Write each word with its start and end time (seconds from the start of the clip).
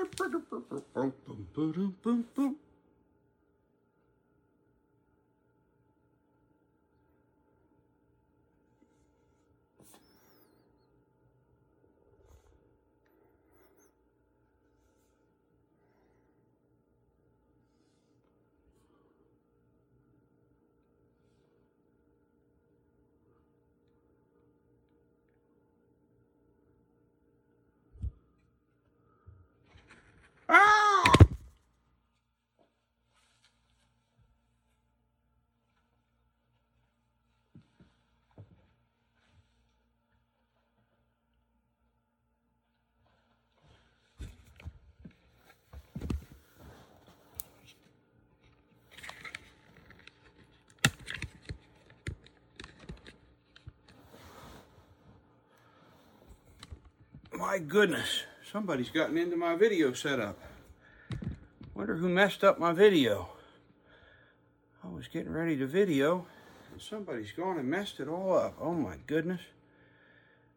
Ah! 0.00 1.10
My 57.50 57.58
goodness, 57.58 58.22
somebody's 58.52 58.90
gotten 58.90 59.18
into 59.18 59.36
my 59.36 59.56
video 59.56 59.92
setup. 59.92 60.38
Wonder 61.74 61.96
who 61.96 62.08
messed 62.08 62.44
up 62.44 62.60
my 62.60 62.72
video. 62.72 63.28
I 64.84 64.86
was 64.86 65.08
getting 65.08 65.32
ready 65.32 65.56
to 65.56 65.66
video, 65.66 66.28
and 66.70 66.80
somebody's 66.80 67.32
gone 67.32 67.58
and 67.58 67.68
messed 67.68 67.98
it 67.98 68.06
all 68.06 68.38
up. 68.38 68.54
Oh 68.60 68.72
my 68.72 68.98
goodness. 69.08 69.40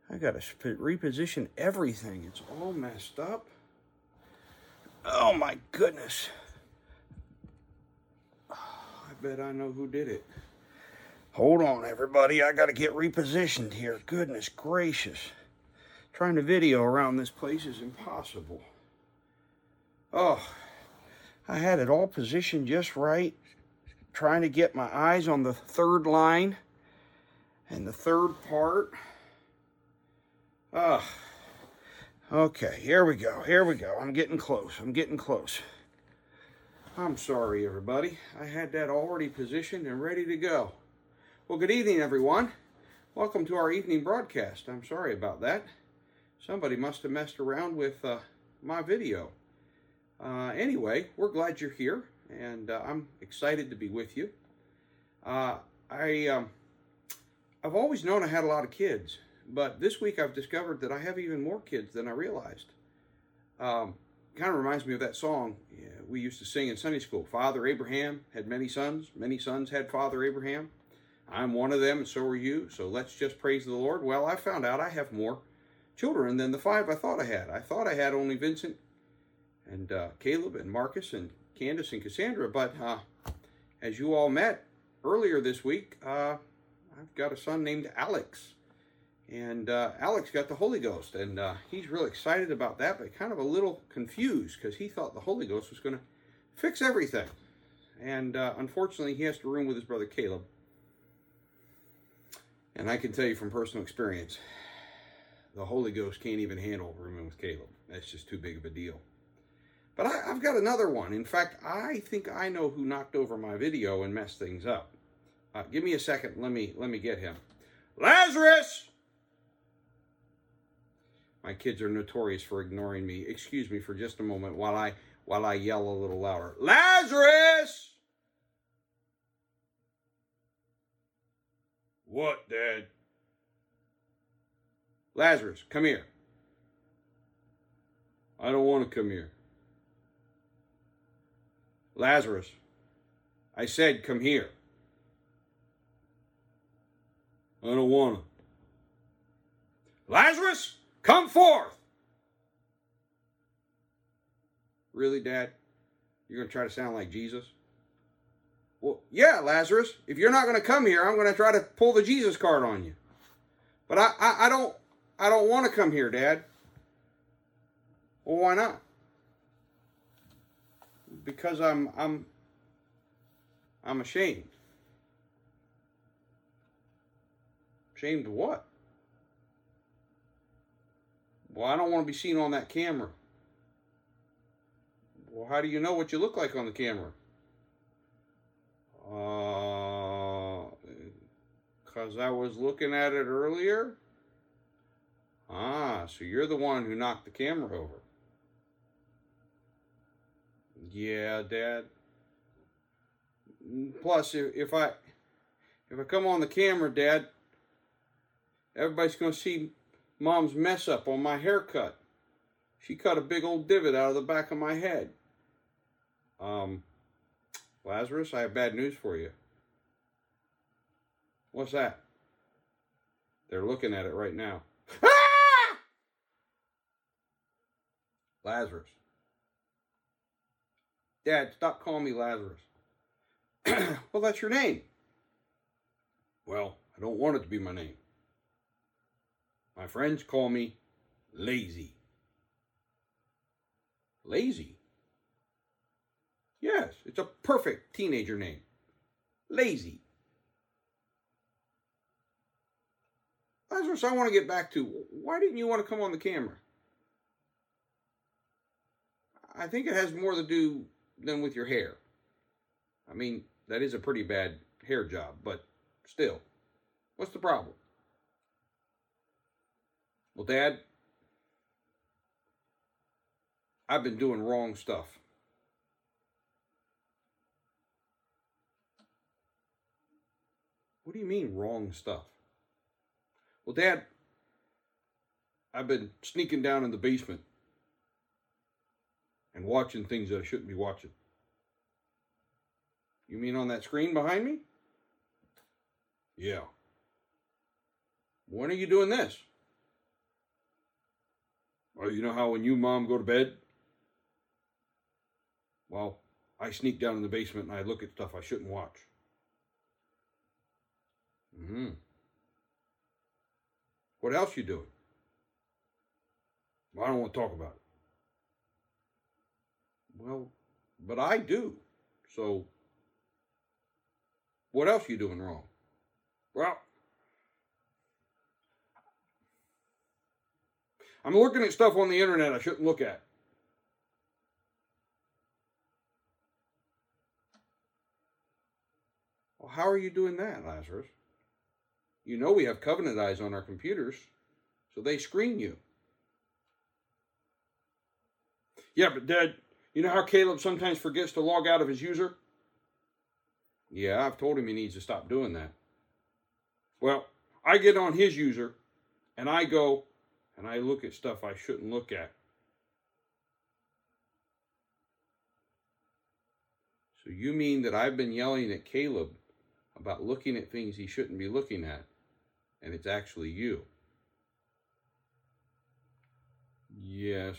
I 0.08 0.18
gotta 0.18 0.38
reposition 0.38 1.48
everything. 1.58 2.26
It's 2.28 2.44
all 2.62 2.74
messed 2.74 3.18
up. 3.18 3.48
Oh 5.04 5.34
my 5.34 5.58
goodness. 5.72 6.30
I 8.52 9.14
bet 9.20 9.40
I 9.40 9.52
know 9.52 9.72
who 9.72 9.88
did 9.88 10.10
it. 10.10 10.24
Hold 11.32 11.64
on, 11.64 11.86
everybody. 11.86 12.44
I 12.44 12.52
gotta 12.52 12.72
get 12.72 12.94
repositioned 12.94 13.74
here. 13.74 14.00
Goodness 14.06 14.48
gracious. 14.48 15.32
Trying 16.14 16.36
to 16.36 16.44
video 16.44 16.84
around 16.84 17.18
this 17.18 17.32
place 17.32 17.66
is 17.66 17.82
impossible. 17.82 18.62
Oh, 20.14 20.48
I 21.48 21.58
had 21.58 21.80
it 21.80 21.90
all 21.90 22.06
positioned 22.06 22.68
just 22.68 22.96
right, 22.96 23.34
trying 24.14 24.44
to 24.44 24.50
get 24.50 24.76
my 24.76 24.96
eyes 24.96 25.28
on 25.28 25.42
the 25.42 25.54
third 25.54 26.06
line 26.06 26.56
and 27.68 27.88
the 27.88 27.92
third 27.92 28.36
part. 28.48 28.92
Ah, 30.72 31.04
okay, 32.32 32.78
here 32.80 33.06
we 33.06 33.16
go, 33.16 33.42
here 33.42 33.66
we 33.66 33.74
go. 33.74 33.98
I'm 34.00 34.14
getting 34.14 34.38
close, 34.38 34.74
I'm 34.80 34.94
getting 34.94 35.18
close. 35.18 35.62
I'm 36.96 37.18
sorry, 37.18 37.66
everybody. 37.66 38.20
I 38.40 38.46
had 38.46 38.72
that 38.74 38.92
already 38.92 39.30
positioned 39.30 39.88
and 39.88 40.00
ready 40.00 40.28
to 40.28 40.38
go. 40.38 40.74
Well, 41.48 41.58
good 41.58 41.72
evening, 41.72 42.02
everyone. 42.02 42.52
Welcome 43.16 43.48
to 43.48 43.56
our 43.56 43.72
evening 43.72 44.04
broadcast. 44.04 44.66
I'm 44.68 44.86
sorry 44.86 45.14
about 45.14 45.42
that. 45.42 45.64
Somebody 46.46 46.76
must 46.76 47.04
have 47.04 47.12
messed 47.12 47.40
around 47.40 47.78
with 47.78 48.04
uh, 48.04 48.18
my 48.62 48.82
video. 48.82 49.30
Uh, 50.22 50.50
anyway, 50.50 51.08
we're 51.16 51.30
glad 51.30 51.62
you're 51.62 51.70
here, 51.70 52.04
and 52.30 52.70
uh, 52.70 52.82
I'm 52.86 53.08
excited 53.22 53.70
to 53.70 53.78
be 53.78 53.88
with 53.88 54.18
you. 54.18 54.30
Uh, 55.26 55.60
I 55.90 56.28
um, 56.28 56.50
I've 57.64 57.76
always 57.76 58.04
known 58.04 58.24
I 58.24 58.28
had 58.28 58.44
a 58.44 58.48
lot 58.48 58.66
of 58.66 58.72
kids, 58.72 59.20
but 59.48 59.80
this 59.80 60.02
week 60.02 60.20
I've 60.20 60.34
discovered 60.34 60.82
that 60.82 60.92
I 60.92 61.00
have 61.00 61.18
even 61.18 61.42
more 61.42 61.62
kids 61.62 61.94
than 61.94 62.10
I 62.10 62.12
realized. 62.12 62.74
Um, 63.58 63.94
kind 64.36 64.50
of 64.50 64.58
reminds 64.58 64.86
me 64.86 64.96
of 64.96 65.00
that 65.00 65.16
song 65.16 65.56
we 66.10 66.20
used 66.20 66.40
to 66.40 66.46
sing 66.46 66.68
in 66.68 66.76
Sunday 66.76 67.00
school. 67.00 67.26
Father 67.32 67.66
Abraham 67.66 68.20
had 68.34 68.48
many 68.48 68.68
sons; 68.68 69.12
many 69.16 69.38
sons 69.38 69.70
had 69.70 69.90
Father 69.90 70.26
Abraham. 70.26 70.72
I'm 71.32 71.54
one 71.54 71.72
of 71.72 71.80
them, 71.80 72.00
and 72.00 72.08
so 72.08 72.26
are 72.26 72.36
you. 72.36 72.68
So 72.70 72.90
let's 72.90 73.16
just 73.16 73.40
praise 73.40 73.64
the 73.64 73.72
Lord. 73.72 74.04
Well, 74.04 74.26
I 74.26 74.36
found 74.36 74.66
out 74.66 74.82
I 74.82 74.90
have 74.90 75.14
more 75.14 75.40
children 75.96 76.38
than 76.38 76.52
the 76.52 76.58
five 76.58 76.90
I 76.90 76.96
thought 76.96 77.20
I 77.20 77.26
had. 77.26 77.50
I 77.50 77.60
thought 77.60 77.88
I 77.88 77.94
had 77.94 78.14
only 78.14 78.36
Vincent 78.36 78.76
and 79.70 79.92
uh, 79.92 80.10
Caleb 80.20 80.56
and 80.56 80.72
Marcus 80.72 81.14
and 81.14 81.30
Candace 81.58 81.94
and 81.94 82.02
Cassandra, 82.02 82.50
but 82.50 82.74
uh, 82.82 82.98
as 83.82 84.00
you 84.00 84.14
all 84.14 84.30
met 84.30 84.66
earlier 85.04 85.42
this 85.42 85.64
week, 85.64 85.98
uh, 86.06 86.38
I've 87.00 87.16
got 87.16 87.32
a 87.32 87.38
son 87.38 87.64
named 87.64 87.92
Alex. 87.96 88.54
And 89.30 89.70
uh, 89.70 89.92
Alex 90.00 90.30
got 90.30 90.48
the 90.48 90.56
Holy 90.56 90.80
Ghost, 90.80 91.16
and 91.16 91.40
uh, 91.40 91.56
he's 91.72 91.88
real 91.90 92.06
excited 92.06 92.52
about 92.52 92.78
that, 92.80 93.00
but 93.00 93.16
kind 93.18 93.32
of 93.32 93.40
a 93.40 93.44
little 93.44 93.82
confused 93.90 94.60
because 94.62 94.76
he 94.76 94.88
thought 94.88 95.14
the 95.14 95.22
Holy 95.22 95.48
Ghost 95.48 95.70
was 95.70 95.80
going 95.80 95.96
to 95.96 96.02
fix 96.56 96.82
everything. 96.82 97.28
And 98.02 98.36
uh, 98.36 98.54
unfortunately, 98.58 99.16
he 99.16 99.24
has 99.24 99.40
to 99.40 99.50
room 99.50 99.66
with 99.66 99.76
his 99.76 99.86
brother 99.86 100.06
Caleb. 100.06 100.44
And 102.76 102.90
I 102.90 102.98
can 102.98 103.12
tell 103.12 103.26
you 103.26 103.36
from 103.36 103.50
personal 103.50 103.82
experience, 103.82 104.38
the 105.56 105.66
Holy 105.66 105.92
Ghost 105.92 106.22
can't 106.22 106.40
even 106.40 106.58
handle 106.58 106.96
rooming 106.98 107.26
with 107.26 107.38
Caleb. 107.38 107.68
That's 107.90 108.10
just 108.10 108.28
too 108.28 108.38
big 108.38 108.58
of 108.58 108.66
a 108.66 108.70
deal. 108.70 109.00
But 109.96 110.08
I, 110.08 110.28
have 110.28 110.42
got 110.42 110.56
another 110.56 110.90
one. 110.90 111.14
In 111.14 111.26
fact, 111.26 111.64
I 111.64 112.00
think 112.00 112.28
I 112.30 112.50
know 112.50 112.70
who 112.70 112.84
knocked 112.86 113.16
over 113.16 113.38
my 113.38 113.58
video 113.58 114.04
and 114.04 114.14
messed 114.14 114.40
things 114.40 114.66
up. 114.66 114.92
Uh, 115.54 115.64
give 115.72 115.84
me 115.84 115.94
a 115.94 116.00
second. 116.00 116.34
Let 116.38 116.52
me 116.52 116.74
let 116.76 116.90
me 116.90 116.98
get 116.98 117.20
him. 117.20 117.36
Lazarus. 117.98 118.90
My 121.44 121.54
kids 121.54 121.82
are 121.82 121.90
notorious 121.90 122.42
for 122.42 122.62
ignoring 122.62 123.06
me. 123.06 123.26
Excuse 123.28 123.70
me 123.70 123.80
for 123.80 123.94
just 123.94 124.20
a 124.20 124.24
moment 124.24 124.56
while 124.56 124.76
I 124.76 124.94
while 125.26 125.46
I 125.46 125.54
yell 125.54 125.88
a 125.88 125.94
little 125.94 126.22
louder. 126.22 126.56
Lazarus. 126.60 127.92
What, 132.06 132.50
Dad? 132.50 132.88
Lazarus, 135.16 135.64
come 135.70 135.86
here. 135.86 136.06
I 138.40 138.52
don't 138.52 138.66
want 138.66 138.90
to 138.90 138.96
come 138.96 139.10
here. 139.10 139.32
Lazarus, 141.96 142.50
I 143.56 143.66
said, 143.66 144.04
come 144.04 144.20
here. 144.20 144.50
I 147.64 147.68
don't 147.68 147.90
want 147.90 148.18
to. 148.18 148.24
Lazarus, 150.12 150.76
come 151.02 151.30
forth. 151.30 151.78
Really, 154.94 155.22
Dad? 155.22 155.52
You're 156.28 156.40
going 156.40 156.50
to 156.50 156.52
try 156.52 156.64
to 156.64 156.70
sound 156.70 156.96
like 156.96 157.12
Jesus? 157.12 157.46
Well, 158.82 159.02
yeah, 159.12 159.40
Lazarus. 159.40 159.94
If 160.08 160.18
you're 160.18 160.32
not 160.32 160.44
going 160.44 160.56
to 160.56 160.62
come 160.62 160.86
here, 160.86 161.08
I'm 161.08 161.16
going 161.16 161.28
to 161.28 161.34
try 161.34 161.52
to 161.52 161.62
pull 161.62 161.94
the 161.94 162.04
Jesus 162.04 162.36
card 162.36 162.64
on 162.64 162.84
you. 162.84 162.94
But 163.88 163.98
I, 163.98 164.12
I, 164.20 164.46
I 164.46 164.50
don't, 164.50 164.76
I 165.24 165.30
don't 165.30 165.48
want 165.48 165.66
to 165.66 165.72
come 165.72 165.94
here, 165.94 166.10
Dad. 166.10 166.44
Well, 168.26 168.42
why 168.42 168.56
not? 168.56 168.82
Because 171.24 171.62
I'm, 171.62 171.92
I'm, 171.96 172.26
I'm 173.86 174.02
ashamed. 174.02 174.44
Ashamed 177.96 178.26
of 178.26 178.34
what? 178.34 178.66
Well, 181.54 181.68
I 181.68 181.78
don't 181.78 181.90
want 181.90 182.06
to 182.06 182.12
be 182.12 182.18
seen 182.18 182.36
on 182.36 182.52
that 182.52 182.68
camera. 182.68 183.08
Well, 185.32 185.48
how 185.48 185.62
do 185.62 185.70
you 185.70 185.80
know 185.80 185.94
what 185.94 186.12
you 186.12 186.20
look 186.20 186.36
like 186.36 186.54
on 186.54 186.66
the 186.66 186.74
camera? 186.74 187.14
Uh, 189.08 190.66
because 191.86 192.18
I 192.18 192.30
was 192.30 192.58
looking 192.58 192.94
at 192.94 193.14
it 193.14 193.26
earlier. 193.26 193.96
Ah, 195.54 196.06
so 196.08 196.24
you're 196.24 196.48
the 196.48 196.56
one 196.56 196.86
who 196.86 196.96
knocked 196.96 197.26
the 197.26 197.32
camera 197.32 197.78
over. 197.78 198.02
Yeah, 200.92 201.44
Dad. 201.44 201.86
Plus, 204.02 204.34
if, 204.34 204.56
if 204.56 204.74
I 204.74 204.92
if 205.90 206.00
I 206.00 206.04
come 206.04 206.26
on 206.26 206.40
the 206.40 206.48
camera, 206.48 206.94
Dad, 206.94 207.28
everybody's 208.76 209.16
to 209.16 209.34
see 209.34 209.70
Mom's 210.20 210.56
mess 210.56 210.88
up 210.88 211.08
on 211.08 211.22
my 211.22 211.38
haircut. 211.38 212.00
She 212.80 212.96
cut 212.96 213.18
a 213.18 213.22
big 213.22 213.44
old 213.44 213.68
divot 213.68 213.96
out 213.96 214.10
of 214.10 214.16
the 214.16 214.22
back 214.22 214.52
of 214.52 214.58
my 214.58 214.74
head. 214.74 215.10
Um, 216.40 216.84
Lazarus, 217.86 218.34
I 218.34 218.42
have 218.42 218.54
bad 218.54 218.76
news 218.76 218.96
for 218.96 219.16
you. 219.16 219.32
What's 221.52 221.72
that? 221.72 222.00
They're 223.50 223.64
looking 223.64 223.94
at 223.94 224.06
it 224.06 224.14
right 224.14 224.34
now. 224.34 224.64
Ah! 225.04 225.78
Lazarus, 228.44 228.90
Dad, 231.26 231.52
stop 231.56 231.82
calling 231.82 232.04
me 232.04 232.12
Lazarus. 232.12 232.60
well, 234.12 234.22
that's 234.22 234.42
your 234.42 234.52
name. 234.52 234.82
Well, 236.46 236.78
I 236.98 237.02
don't 237.02 237.18
want 237.18 237.38
it 237.38 237.44
to 237.44 237.48
be 237.48 237.60
my 237.60 237.72
name. 237.72 237.96
My 239.78 239.88
friends 239.88 240.24
call 240.24 240.50
me 240.50 240.76
Lazy. 241.34 241.96
Lazy? 244.26 244.78
Yes, 246.62 246.94
it's 247.06 247.20
a 247.20 247.24
perfect 247.44 247.96
teenager 247.96 248.38
name. 248.38 248.60
Lazy. 249.50 250.02
Lazarus, 253.72 254.04
I 254.04 254.14
want 254.14 254.28
to 254.28 254.40
get 254.40 254.48
back 254.48 254.72
to 254.74 254.84
why 255.10 255.40
didn't 255.40 255.58
you 255.58 255.68
want 255.68 255.82
to 255.82 255.90
come 255.90 256.02
on 256.02 256.12
the 256.12 256.18
camera? 256.18 256.56
I 259.56 259.68
think 259.68 259.88
it 259.88 259.94
has 259.94 260.14
more 260.14 260.34
to 260.34 260.44
do 260.44 260.86
than 261.24 261.42
with 261.42 261.56
your 261.56 261.66
hair. 261.66 261.96
I 263.10 263.14
mean, 263.14 263.44
that 263.68 263.82
is 263.82 263.94
a 263.94 264.00
pretty 264.00 264.24
bad 264.24 264.56
hair 264.86 265.04
job, 265.04 265.36
but 265.44 265.64
still, 266.08 266.40
what's 267.18 267.32
the 267.32 267.40
problem? 267.40 267.76
Well, 270.36 270.46
Dad, 270.46 270.80
I've 273.88 274.04
been 274.04 274.18
doing 274.18 274.42
wrong 274.42 274.76
stuff. 274.76 275.20
What 281.04 281.14
do 281.14 281.20
you 281.20 281.26
mean, 281.26 281.54
wrong 281.54 281.92
stuff? 281.92 282.24
Well, 283.66 283.76
Dad, 283.76 284.04
I've 285.74 285.88
been 285.88 286.10
sneaking 286.24 286.64
down 286.64 286.84
in 286.84 286.92
the 286.92 286.98
basement 286.98 287.42
and 289.56 289.66
watching 289.66 290.06
things 290.06 290.30
that 290.30 290.42
I 290.42 290.44
shouldn't 290.44 290.68
be 290.68 290.74
watching. 290.74 291.12
You 293.28 293.38
mean 293.38 293.56
on 293.56 293.68
that 293.70 293.84
screen 293.84 294.14
behind 294.14 294.46
me? 294.46 294.60
Yeah. 296.38 296.62
When 298.48 298.70
are 298.70 298.76
you 298.76 298.88
doing 298.88 299.10
this? 299.10 299.38
Well, 301.96 302.12
you 302.12 302.22
know 302.22 302.34
how 302.34 302.50
when 302.50 302.64
you, 302.64 302.76
Mom, 302.76 303.08
go 303.08 303.18
to 303.18 303.24
bed? 303.24 303.54
Well, 305.90 306.20
I 306.60 306.72
sneak 306.72 307.00
down 307.00 307.18
in 307.18 307.22
the 307.22 307.28
basement 307.28 307.70
and 307.70 307.78
I 307.78 307.84
look 307.84 308.04
at 308.04 308.12
stuff 308.12 308.36
I 308.36 308.42
shouldn't 308.42 308.70
watch. 308.70 308.98
hmm 311.56 311.90
What 314.22 314.34
else 314.34 314.58
you 314.58 314.64
doing? 314.64 314.88
Well, 316.94 317.06
I 317.06 317.10
don't 317.10 317.20
want 317.22 317.34
to 317.34 317.40
talk 317.40 317.54
about 317.54 317.76
it. 317.76 317.83
Well, 320.26 320.48
but 321.06 321.20
I 321.20 321.38
do. 321.38 321.76
So, 322.34 322.66
what 324.72 324.88
else 324.88 325.08
are 325.08 325.12
you 325.12 325.18
doing 325.18 325.42
wrong? 325.42 325.64
Well, 326.54 326.78
I'm 331.26 331.36
looking 331.36 331.62
at 331.62 331.74
stuff 331.74 331.98
on 331.98 332.10
the 332.10 332.22
internet 332.22 332.54
I 332.54 332.60
shouldn't 332.60 332.84
look 332.84 333.02
at. 333.02 333.22
Well, 339.60 339.72
how 339.72 339.90
are 339.90 339.98
you 339.98 340.10
doing 340.10 340.38
that, 340.38 340.66
Lazarus? 340.66 341.08
You 342.24 342.38
know 342.38 342.54
we 342.54 342.64
have 342.64 342.80
covenant 342.80 343.20
eyes 343.20 343.42
on 343.42 343.54
our 343.54 343.62
computers, 343.62 344.16
so 344.96 345.02
they 345.02 345.18
screen 345.18 345.60
you. 345.60 345.76
Yeah, 348.96 349.10
but 349.14 349.26
Dad, 349.26 349.56
you 349.94 350.02
know 350.02 350.10
how 350.10 350.24
Caleb 350.24 350.60
sometimes 350.60 350.98
forgets 350.98 351.32
to 351.34 351.42
log 351.42 351.68
out 351.68 351.82
of 351.82 351.88
his 351.88 352.02
user? 352.02 352.36
Yeah, 353.92 354.26
I've 354.26 354.38
told 354.38 354.58
him 354.58 354.68
he 354.68 354.74
needs 354.74 354.96
to 354.96 355.02
stop 355.02 355.30
doing 355.30 355.54
that. 355.54 355.72
Well, 357.00 357.28
I 357.64 357.78
get 357.78 357.98
on 357.98 358.14
his 358.14 358.36
user 358.36 358.74
and 359.38 359.50
I 359.50 359.66
go 359.66 360.06
and 360.58 360.68
I 360.68 360.78
look 360.78 361.04
at 361.04 361.14
stuff 361.14 361.44
I 361.44 361.54
shouldn't 361.56 361.92
look 361.92 362.12
at. 362.12 362.32
So 367.24 367.30
you 367.30 367.54
mean 367.54 367.84
that 367.84 367.96
I've 367.96 368.18
been 368.18 368.34
yelling 368.34 368.72
at 368.72 368.86
Caleb 368.86 369.30
about 369.98 370.24
looking 370.24 370.58
at 370.58 370.72
things 370.72 370.96
he 370.96 371.08
shouldn't 371.08 371.40
be 371.40 371.48
looking 371.48 371.86
at, 371.86 372.04
and 372.82 372.94
it's 372.94 373.08
actually 373.08 373.50
you? 373.50 373.84
Yes. 377.02 377.56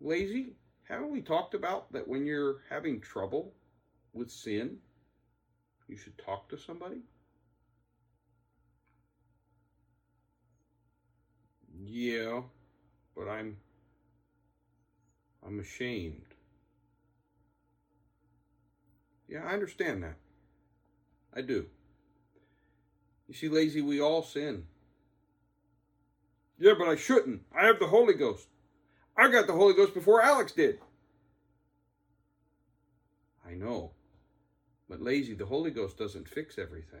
Lazy, 0.00 0.54
haven't 0.88 1.10
we 1.10 1.22
talked 1.22 1.54
about 1.54 1.92
that 1.92 2.06
when 2.06 2.26
you're 2.26 2.62
having 2.68 3.00
trouble 3.00 3.54
with 4.12 4.30
sin, 4.30 4.78
you 5.88 5.96
should 5.96 6.18
talk 6.18 6.48
to 6.48 6.58
somebody? 6.58 7.00
Yeah, 11.84 12.42
but 13.16 13.28
I'm 13.28 13.56
I'm 15.46 15.60
ashamed. 15.60 16.24
Yeah, 19.28 19.44
I 19.44 19.52
understand 19.52 20.02
that. 20.02 20.16
I 21.34 21.42
do. 21.42 21.66
You 23.28 23.34
see, 23.34 23.48
lazy, 23.48 23.80
we 23.80 24.00
all 24.00 24.22
sin. 24.22 24.66
Yeah, 26.58 26.74
but 26.78 26.88
I 26.88 26.96
shouldn't. 26.96 27.42
I 27.56 27.66
have 27.66 27.78
the 27.78 27.88
Holy 27.88 28.14
Ghost. 28.14 28.48
I 29.16 29.30
got 29.30 29.46
the 29.46 29.54
Holy 29.54 29.74
Ghost 29.74 29.94
before 29.94 30.22
Alex 30.22 30.52
did. 30.52 30.78
I 33.48 33.54
know. 33.54 33.92
But 34.88 35.00
lazy, 35.00 35.34
the 35.34 35.46
Holy 35.46 35.70
Ghost 35.70 35.96
doesn't 35.96 36.28
fix 36.28 36.58
everything. 36.58 37.00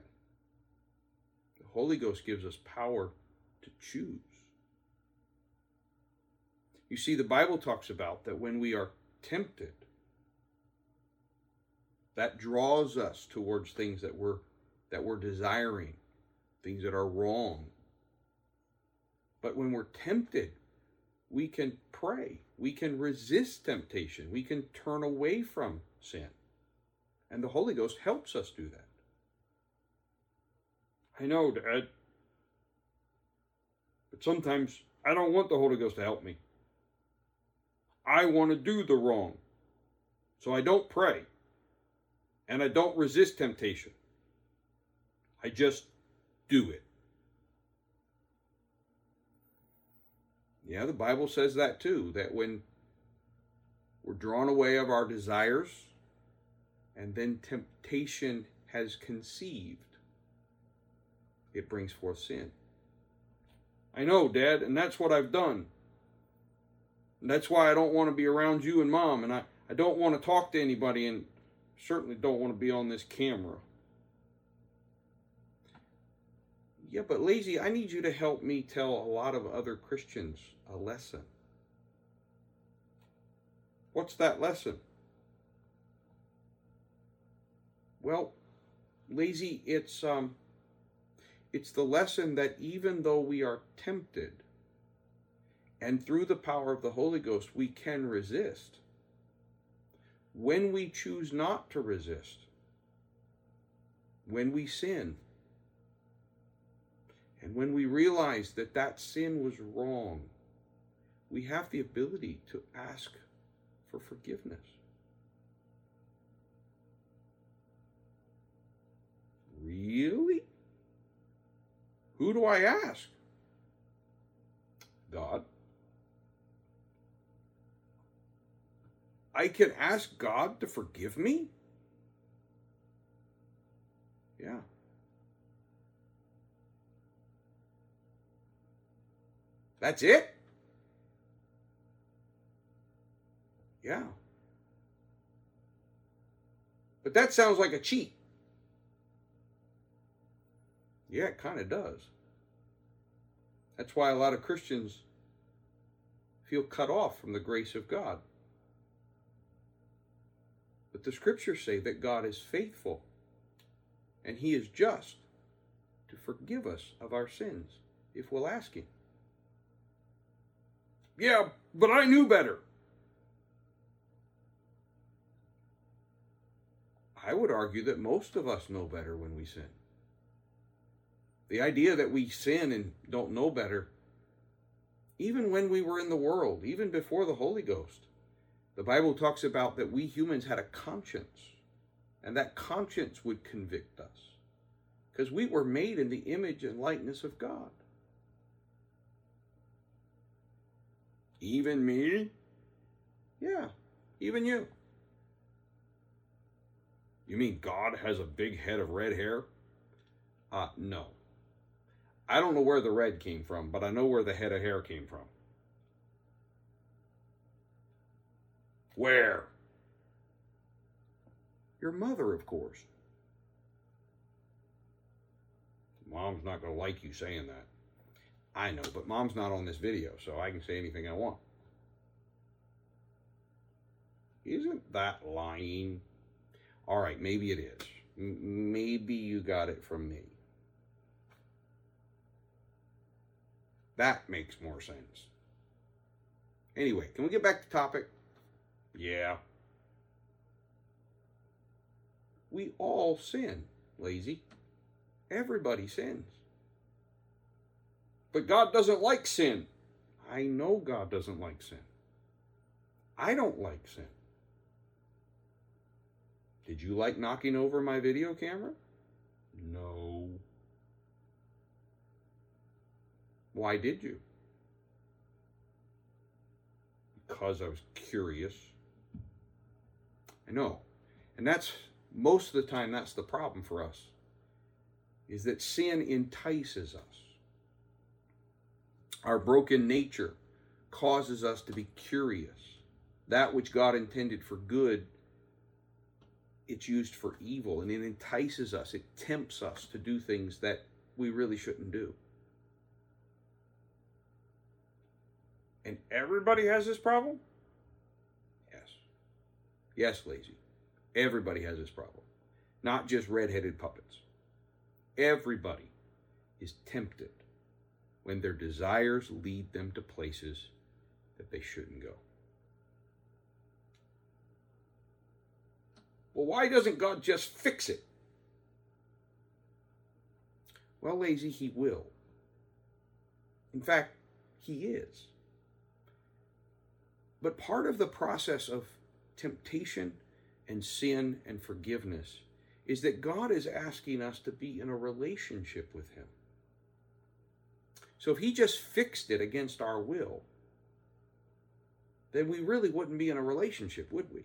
The 1.58 1.66
Holy 1.72 1.96
Ghost 1.96 2.24
gives 2.24 2.44
us 2.44 2.58
power 2.64 3.10
to 3.62 3.70
choose. 3.80 4.20
You 6.88 6.96
see, 6.96 7.14
the 7.14 7.24
Bible 7.24 7.58
talks 7.58 7.90
about 7.90 8.24
that 8.24 8.38
when 8.38 8.60
we 8.60 8.74
are 8.74 8.90
tempted, 9.22 9.72
that 12.14 12.38
draws 12.38 12.96
us 12.96 13.26
towards 13.28 13.72
things 13.72 14.00
that 14.02 14.16
we're 14.16 14.38
that 14.90 15.02
we're 15.02 15.16
desiring, 15.16 15.94
things 16.62 16.84
that 16.84 16.94
are 16.94 17.08
wrong. 17.08 17.66
But 19.42 19.56
when 19.56 19.72
we're 19.72 19.88
tempted, 20.04 20.52
we 21.30 21.48
can 21.48 21.76
pray. 21.92 22.40
We 22.58 22.72
can 22.72 22.98
resist 22.98 23.64
temptation. 23.64 24.30
We 24.30 24.42
can 24.42 24.62
turn 24.84 25.02
away 25.02 25.42
from 25.42 25.80
sin. 26.00 26.28
And 27.30 27.42
the 27.42 27.48
Holy 27.48 27.74
Ghost 27.74 27.98
helps 28.02 28.34
us 28.36 28.50
do 28.56 28.68
that. 28.68 28.86
I 31.18 31.26
know, 31.26 31.50
Dad. 31.50 31.88
But 34.10 34.22
sometimes 34.22 34.80
I 35.04 35.14
don't 35.14 35.32
want 35.32 35.48
the 35.48 35.56
Holy 35.56 35.76
Ghost 35.76 35.96
to 35.96 36.02
help 36.02 36.22
me. 36.22 36.36
I 38.06 38.26
want 38.26 38.50
to 38.50 38.56
do 38.56 38.84
the 38.84 38.94
wrong. 38.94 39.34
So 40.38 40.54
I 40.54 40.60
don't 40.60 40.88
pray. 40.88 41.22
And 42.48 42.62
I 42.62 42.68
don't 42.68 42.96
resist 42.96 43.38
temptation. 43.38 43.92
I 45.42 45.48
just 45.48 45.84
do 46.48 46.70
it. 46.70 46.82
Yeah, 50.66 50.84
the 50.84 50.92
Bible 50.92 51.28
says 51.28 51.54
that 51.54 51.80
too, 51.80 52.12
that 52.14 52.34
when 52.34 52.62
we're 54.02 54.14
drawn 54.14 54.48
away 54.48 54.76
of 54.76 54.90
our 54.90 55.06
desires 55.06 55.68
and 56.96 57.14
then 57.14 57.38
temptation 57.42 58.46
has 58.66 58.96
conceived, 58.96 59.78
it 61.54 61.68
brings 61.68 61.92
forth 61.92 62.18
sin. 62.18 62.50
I 63.94 64.04
know, 64.04 64.28
Dad, 64.28 64.62
and 64.62 64.76
that's 64.76 64.98
what 64.98 65.12
I've 65.12 65.32
done. 65.32 65.66
And 67.20 67.30
that's 67.30 67.48
why 67.48 67.70
I 67.70 67.74
don't 67.74 67.94
want 67.94 68.10
to 68.10 68.14
be 68.14 68.26
around 68.26 68.64
you 68.64 68.82
and 68.82 68.90
Mom, 68.90 69.24
and 69.24 69.32
I, 69.32 69.42
I 69.70 69.74
don't 69.74 69.96
want 69.96 70.20
to 70.20 70.24
talk 70.24 70.52
to 70.52 70.60
anybody, 70.60 71.06
and 71.06 71.24
certainly 71.78 72.14
don't 72.14 72.40
want 72.40 72.52
to 72.52 72.58
be 72.58 72.70
on 72.70 72.88
this 72.88 73.04
camera. 73.04 73.56
Yeah, 76.96 77.02
but 77.06 77.20
lazy, 77.20 77.60
I 77.60 77.68
need 77.68 77.92
you 77.92 78.00
to 78.00 78.10
help 78.10 78.42
me 78.42 78.62
tell 78.62 78.88
a 78.88 79.04
lot 79.04 79.34
of 79.34 79.44
other 79.44 79.76
Christians 79.76 80.38
a 80.72 80.78
lesson. 80.78 81.20
What's 83.92 84.14
that 84.14 84.40
lesson? 84.40 84.78
Well, 88.00 88.32
lazy, 89.10 89.60
it's 89.66 90.02
um 90.04 90.36
it's 91.52 91.70
the 91.70 91.82
lesson 91.82 92.34
that 92.36 92.56
even 92.58 93.02
though 93.02 93.20
we 93.20 93.42
are 93.42 93.60
tempted 93.76 94.32
and 95.82 96.02
through 96.02 96.24
the 96.24 96.34
power 96.34 96.72
of 96.72 96.80
the 96.80 96.92
Holy 96.92 97.20
Ghost 97.20 97.54
we 97.54 97.68
can 97.68 98.08
resist, 98.08 98.78
when 100.32 100.72
we 100.72 100.88
choose 100.88 101.30
not 101.30 101.68
to 101.72 101.82
resist, 101.82 102.46
when 104.26 104.50
we 104.50 104.66
sin, 104.66 105.16
And 107.46 107.54
when 107.54 107.74
we 107.74 107.86
realize 107.86 108.50
that 108.54 108.74
that 108.74 108.98
sin 108.98 109.44
was 109.44 109.54
wrong, 109.60 110.20
we 111.30 111.42
have 111.42 111.70
the 111.70 111.78
ability 111.78 112.40
to 112.50 112.60
ask 112.74 113.12
for 113.88 114.00
forgiveness. 114.00 114.58
Really? 119.62 120.42
Who 122.18 122.34
do 122.34 122.46
I 122.46 122.62
ask? 122.62 123.06
God. 125.12 125.44
I 129.32 129.46
can 129.46 129.70
ask 129.78 130.18
God 130.18 130.58
to 130.58 130.66
forgive 130.66 131.16
me? 131.16 131.46
Yeah. 134.36 134.62
That's 139.80 140.02
it? 140.02 140.34
Yeah. 143.82 144.02
But 147.02 147.14
that 147.14 147.32
sounds 147.32 147.58
like 147.58 147.72
a 147.72 147.78
cheat. 147.78 148.12
Yeah, 151.08 151.26
it 151.26 151.38
kind 151.38 151.60
of 151.60 151.68
does. 151.68 152.00
That's 153.76 153.94
why 153.94 154.10
a 154.10 154.16
lot 154.16 154.32
of 154.32 154.42
Christians 154.42 155.02
feel 156.44 156.62
cut 156.62 156.90
off 156.90 157.20
from 157.20 157.32
the 157.32 157.40
grace 157.40 157.74
of 157.74 157.88
God. 157.88 158.18
But 160.92 161.04
the 161.04 161.12
scriptures 161.12 161.62
say 161.62 161.78
that 161.80 162.00
God 162.00 162.24
is 162.24 162.38
faithful 162.38 163.02
and 164.24 164.38
he 164.38 164.54
is 164.54 164.68
just 164.68 165.16
to 166.08 166.16
forgive 166.16 166.66
us 166.66 166.82
of 167.00 167.12
our 167.12 167.28
sins 167.28 167.70
if 168.14 168.32
we'll 168.32 168.48
ask 168.48 168.74
him. 168.74 168.86
Yeah, 171.18 171.48
but 171.74 171.90
I 171.90 172.04
knew 172.04 172.26
better. 172.26 172.58
I 177.26 177.34
would 177.34 177.50
argue 177.50 177.82
that 177.84 177.98
most 177.98 178.36
of 178.36 178.46
us 178.46 178.68
know 178.68 178.84
better 178.84 179.16
when 179.16 179.34
we 179.34 179.44
sin. 179.44 179.68
The 181.48 181.60
idea 181.60 181.96
that 181.96 182.10
we 182.10 182.28
sin 182.28 182.70
and 182.72 182.92
don't 183.08 183.32
know 183.32 183.50
better, 183.50 183.88
even 185.18 185.50
when 185.50 185.68
we 185.68 185.80
were 185.80 185.98
in 185.98 186.10
the 186.10 186.16
world, 186.16 186.64
even 186.64 186.90
before 186.90 187.24
the 187.24 187.34
Holy 187.34 187.62
Ghost, 187.62 188.06
the 188.76 188.82
Bible 188.82 189.14
talks 189.14 189.42
about 189.42 189.76
that 189.76 189.90
we 189.90 190.06
humans 190.06 190.46
had 190.46 190.58
a 190.58 190.64
conscience, 190.64 191.38
and 192.22 192.36
that 192.36 192.54
conscience 192.54 193.24
would 193.24 193.42
convict 193.42 194.00
us 194.00 194.36
because 195.10 195.32
we 195.32 195.46
were 195.46 195.64
made 195.64 195.98
in 195.98 196.10
the 196.10 196.18
image 196.18 196.62
and 196.62 196.78
likeness 196.78 197.24
of 197.24 197.38
God. 197.38 197.70
Even 201.40 201.84
me? 201.84 202.30
Yeah, 203.40 203.68
even 204.20 204.44
you. 204.44 204.66
You 207.26 207.36
mean 207.36 207.58
God 207.60 207.98
has 208.02 208.18
a 208.18 208.24
big 208.24 208.58
head 208.58 208.80
of 208.80 208.90
red 208.90 209.12
hair? 209.12 209.44
Uh, 210.52 210.68
no. 210.76 211.06
I 212.28 212.40
don't 212.40 212.54
know 212.54 212.60
where 212.60 212.80
the 212.80 212.90
red 212.90 213.20
came 213.20 213.44
from, 213.44 213.70
but 213.70 213.84
I 213.84 213.90
know 213.90 214.06
where 214.06 214.24
the 214.24 214.34
head 214.34 214.52
of 214.52 214.62
hair 214.62 214.80
came 214.80 215.06
from. 215.06 215.20
Where? 218.94 219.44
Your 221.80 221.92
mother, 221.92 222.32
of 222.32 222.46
course. 222.46 222.78
Mom's 226.10 226.44
not 226.44 226.62
going 226.62 226.72
to 226.72 226.78
like 226.78 227.04
you 227.04 227.12
saying 227.12 227.46
that. 227.48 227.66
I 228.56 228.70
know, 228.70 228.82
but 228.94 229.06
mom's 229.06 229.36
not 229.36 229.52
on 229.52 229.66
this 229.66 229.76
video, 229.76 230.12
so 230.24 230.40
I 230.40 230.50
can 230.50 230.62
say 230.62 230.78
anything 230.78 231.06
I 231.06 231.12
want. 231.12 231.36
Isn't 234.46 234.92
that 234.94 235.20
lying? 235.26 236.00
All 236.88 237.00
right, 237.00 237.20
maybe 237.20 237.52
it 237.52 237.58
is. 237.58 237.86
M- 238.18 238.72
maybe 238.72 239.14
you 239.14 239.40
got 239.40 239.68
it 239.68 239.84
from 239.84 240.08
me. 240.08 240.20
That 243.96 244.28
makes 244.28 244.56
more 244.62 244.80
sense. 244.80 245.26
Anyway, 246.76 247.08
can 247.14 247.24
we 247.24 247.30
get 247.30 247.42
back 247.42 247.62
to 247.62 247.68
topic? 247.70 248.08
Yeah. 248.96 249.36
We 252.50 252.72
all 252.78 253.18
sin, 253.18 253.64
lazy. 253.98 254.40
Everybody 255.30 255.86
sins. 255.88 256.35
But 258.36 258.46
God 258.46 258.70
doesn't 258.70 259.00
like 259.00 259.26
sin. 259.26 259.66
I 260.30 260.42
know 260.42 260.76
God 260.76 261.10
doesn't 261.10 261.40
like 261.40 261.62
sin. 261.62 261.78
I 263.16 263.32
don't 263.32 263.58
like 263.58 263.88
sin. 263.88 264.04
Did 266.66 266.82
you 266.82 266.94
like 266.94 267.16
knocking 267.16 267.56
over 267.56 267.80
my 267.80 267.98
video 267.98 268.34
camera? 268.34 268.72
No. 269.72 270.28
Why 273.54 273.78
did 273.78 274.02
you? 274.02 274.20
Because 277.26 277.62
I 277.62 277.68
was 277.68 277.80
curious. 277.94 278.54
I 280.46 280.52
know. 280.52 280.80
And 281.38 281.46
that's 281.46 281.72
most 282.14 282.54
of 282.54 282.62
the 282.62 282.70
time 282.70 282.92
that's 282.92 283.14
the 283.14 283.22
problem 283.22 283.62
for 283.62 283.82
us. 283.82 284.08
Is 285.26 285.44
that 285.44 285.62
sin 285.62 286.02
entices 286.02 286.94
us. 286.94 287.25
Our 289.26 289.40
broken 289.40 289.88
nature 289.88 290.34
causes 290.92 291.42
us 291.42 291.60
to 291.62 291.72
be 291.72 291.88
curious. 291.96 292.78
That 293.28 293.52
which 293.52 293.72
God 293.72 293.96
intended 293.96 294.42
for 294.42 294.56
good 294.56 295.06
it's 296.68 296.88
used 296.88 297.14
for 297.14 297.36
evil 297.40 297.80
and 297.80 297.90
it 297.90 298.02
entices 298.02 298.74
us, 298.74 298.94
it 298.94 299.04
tempts 299.16 299.62
us 299.62 299.86
to 299.92 299.98
do 299.98 300.18
things 300.18 300.58
that 300.58 300.82
we 301.16 301.30
really 301.30 301.56
shouldn't 301.56 301.92
do. 301.92 302.12
And 305.84 305.96
everybody 306.10 306.66
has 306.66 306.84
this 306.86 306.98
problem? 306.98 307.38
Yes. 308.72 308.88
Yes, 309.94 310.22
lazy. 310.26 310.56
Everybody 311.14 311.62
has 311.62 311.78
this 311.78 311.90
problem. 311.90 312.24
Not 312.82 313.06
just 313.06 313.28
red-headed 313.28 313.78
puppets. 313.78 314.18
Everybody 315.16 315.90
is 316.60 316.74
tempted 316.84 317.30
when 318.26 318.40
their 318.40 318.52
desires 318.52 319.30
lead 319.30 319.72
them 319.72 319.92
to 319.92 320.02
places 320.02 320.70
that 321.36 321.48
they 321.52 321.60
shouldn't 321.60 322.02
go. 322.02 322.14
Well, 326.34 326.46
why 326.46 326.68
doesn't 326.68 326.98
God 326.98 327.22
just 327.22 327.56
fix 327.56 327.88
it? 327.88 328.02
Well, 331.00 331.20
lazy, 331.20 331.50
he 331.50 331.70
will. 331.72 332.06
In 333.72 333.80
fact, 333.80 334.16
he 334.58 334.86
is. 334.86 335.28
But 337.40 337.56
part 337.56 337.86
of 337.86 337.96
the 337.96 338.08
process 338.08 338.68
of 338.68 338.86
temptation 339.36 340.14
and 340.68 340.84
sin 340.84 341.42
and 341.46 341.62
forgiveness 341.62 342.40
is 342.88 343.02
that 343.02 343.20
God 343.20 343.52
is 343.52 343.68
asking 343.68 344.20
us 344.20 344.40
to 344.40 344.50
be 344.50 344.80
in 344.80 344.88
a 344.88 344.96
relationship 344.96 345.94
with 345.94 346.10
him. 346.16 346.26
So 348.18 348.30
if 348.30 348.38
he 348.38 348.52
just 348.52 348.78
fixed 348.80 349.30
it 349.30 349.40
against 349.40 349.80
our 349.80 350.00
will, 350.00 350.42
then 352.32 352.48
we 352.48 352.60
really 352.60 352.90
wouldn't 352.90 353.18
be 353.18 353.30
in 353.30 353.36
a 353.36 353.42
relationship, 353.42 354.12
would 354.12 354.32
we? 354.32 354.44